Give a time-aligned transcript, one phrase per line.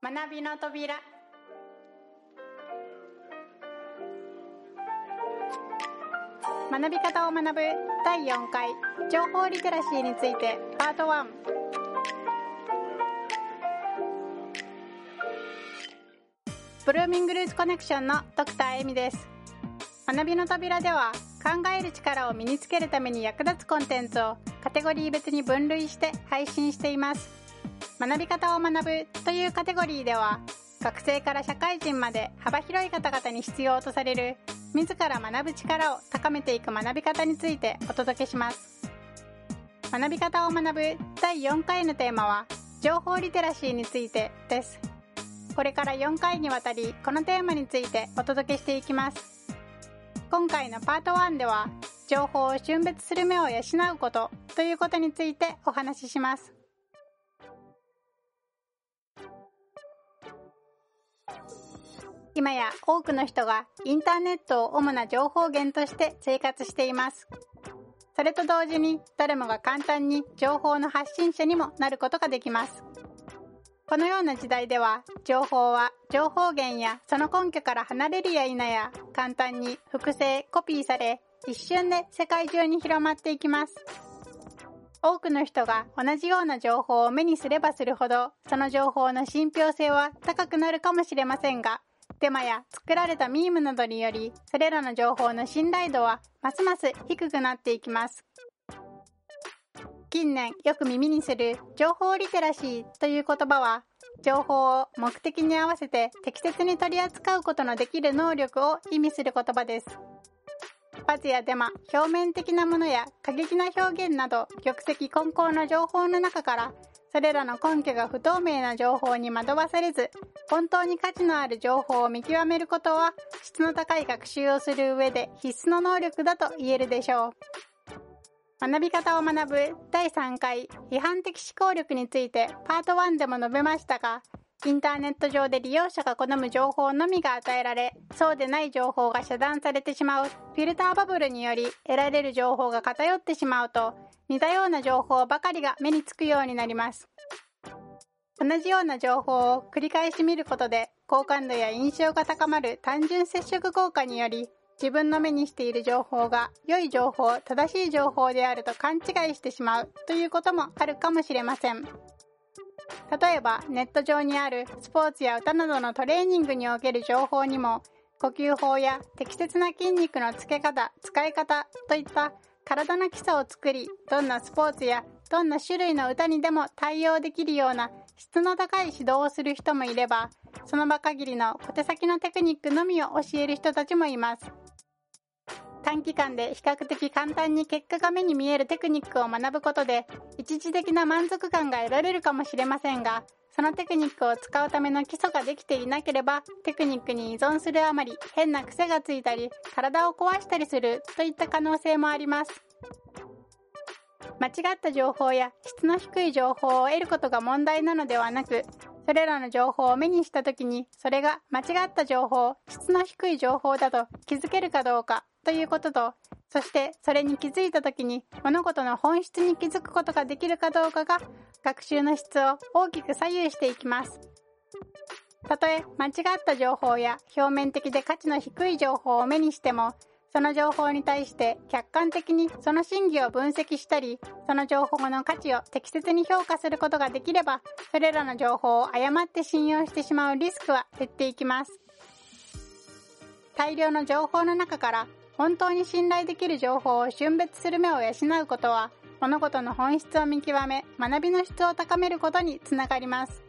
[0.00, 0.94] 学びの扉。
[6.70, 7.60] 学び方を学ぶ
[8.04, 8.68] 第4回
[9.10, 11.26] 情報リテラシーについてパート1
[16.86, 19.26] ブルーミングルーツコネクションのドクターエミです。
[20.06, 21.10] 学びの扉では
[21.42, 27.47] 考える力を身につけるために役立つコンテンツをカテゴリー別に分類して配信しています。
[28.00, 30.40] 学び方を学ぶというカテゴリーでは
[30.80, 34.36] 学生から社会人まで幅広い方々に必要とされる
[34.72, 38.78] 自ら学ぶ力を高めていく学び方についてお届けします。
[39.90, 40.80] 学び方を学ぶ
[41.20, 42.46] 第4回のテーマは
[42.80, 44.78] 情報リテラシーについてです。
[45.56, 49.48] これから4回にわたりこのテーマについてお届けしていきます。
[50.30, 51.68] 今回のパート1では
[52.06, 53.60] 情報を瞬別する目を養
[53.94, 56.57] うことということについてお話しします。
[62.38, 67.26] 今や多くの人がインターネットを主な情報源として生活しています。
[68.14, 72.84] それと同時に誰もが簡単に情報の発信者にもなることができます。
[73.88, 83.74] このような時代では情報は情報源やその根拠から離れるや否や簡単に複製コピーされ一瞬で世界中に広まっていきます。
[85.02, 91.80] 多くの人が同じような情報を目にすればするほどその情報の信憑性は高くなるかもしれませんが
[92.20, 98.24] デマや作られたミームなどによりそれらの情報の信頼度はますます低くなっていきます。
[100.10, 103.84] 近年よく耳にする情報リテラシーという言葉は
[104.22, 109.86] 情報を目的に合わせて適切に取り扱うことのできる能力を意味する言葉です。
[111.06, 116.72] バズやデマ表面的なものや過激な表現など玉石混交の情報の中から
[117.12, 120.10] それらの根拠が不透明な情報に惑わされず
[120.50, 127.32] 本当に価値のある情報を見極めることは質の高い学習をする上で必須の能力だと言えるでしょう。
[128.60, 129.56] 学び方を学ぶ
[129.92, 134.22] 第3回批判的思考力についてパート1でも述べましたが
[134.66, 140.24] インターネット上で利用者が好む情報のみが与えられそうでない情報が遮断されてしまう。
[140.26, 143.94] フィルターバブルにより得られる情報が偏ってしまうと
[144.28, 147.08] 似たような情報ばかりが目につくようになります。
[148.38, 154.48] 同じような情報を繰り返し見ることで好感度や印象が高まる単純接触効果により
[154.80, 161.82] 自分の目にしている情報が良い情報正しい情報であると勘違いしてしまうということもあるかもしれません。
[161.82, 167.82] 例えばネット上にあるスポーツや歌などのトレーニングにおける情報にも
[168.20, 172.32] 呼吸法や適切な筋肉のつけ方使い方といった
[172.68, 180.28] 体の基礎を作りどんなスポーツやどんな種類の歌にでも対応できるような質の高い指導をする人もいれば
[180.66, 184.52] その場限りの小手先のテクニックのみを教える人たちもいます。
[185.82, 190.06] 短期間で比較的簡単に結果が目に見えるテクニックを学ぶことで
[190.36, 193.22] 一時的な満足感が得られるかもしれませんが
[193.58, 202.62] そのテクニックを使うための基礎ができていなければテクニックに依存するあまり変な癖がついたり体を壊したりするといった可能性もあります。
[204.38, 208.62] 間違った情報や質の低い情報を得ることが問題なのではなく
[209.06, 216.12] それらの情報を目にした時にそれが間違った情報質の低い情報だと気づけるかどうかということと
[216.50, 221.18] そしてそれに気づいた時に物事の本質に気づくことができるかどうかが
[221.64, 224.20] 学習の質を大きく左右していきます。
[225.46, 226.12] たとえ間違っ
[226.44, 229.94] た情報や表面的で価値の低い情報を目にしても
[230.30, 241.80] その情報に対して客観的にその真偽を分析したりその情報の価値を適切に評価することができればそれらの情報を誤って信用してしまうリスクは減っていきます。
[243.56, 248.90] 大量の情報の中から本当に信頼できる情報を瞬別する目を養うことは
[249.20, 253.42] 物事の本質を見極め学びの質を高めることにつながります。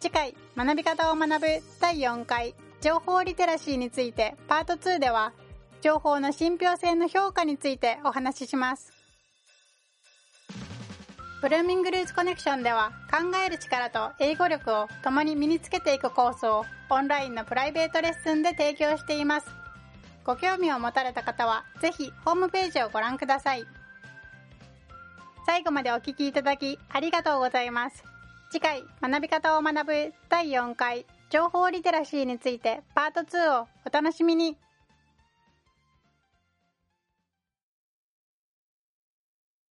[0.00, 1.46] 次回学び方を学ぶ
[1.80, 5.32] 第4回情報リテラシーについてパート2では
[5.80, 8.92] 情報の信憑性の評価についてお話しします。
[11.40, 19.57] ブルーミングルーツコネクションでは考える力と英語力を共に身につけていくコースをオンラインのプライベートレッスンで提供しています。
[20.28, 23.64] ご興味を持たれた方はぜひホームページをご覧ください。
[25.46, 28.04] 最後までお聴きいただきありがとうございます。
[28.50, 34.58] 次回学び方を学ぶ第4回情報リテラシーについてパート2をお楽しみに。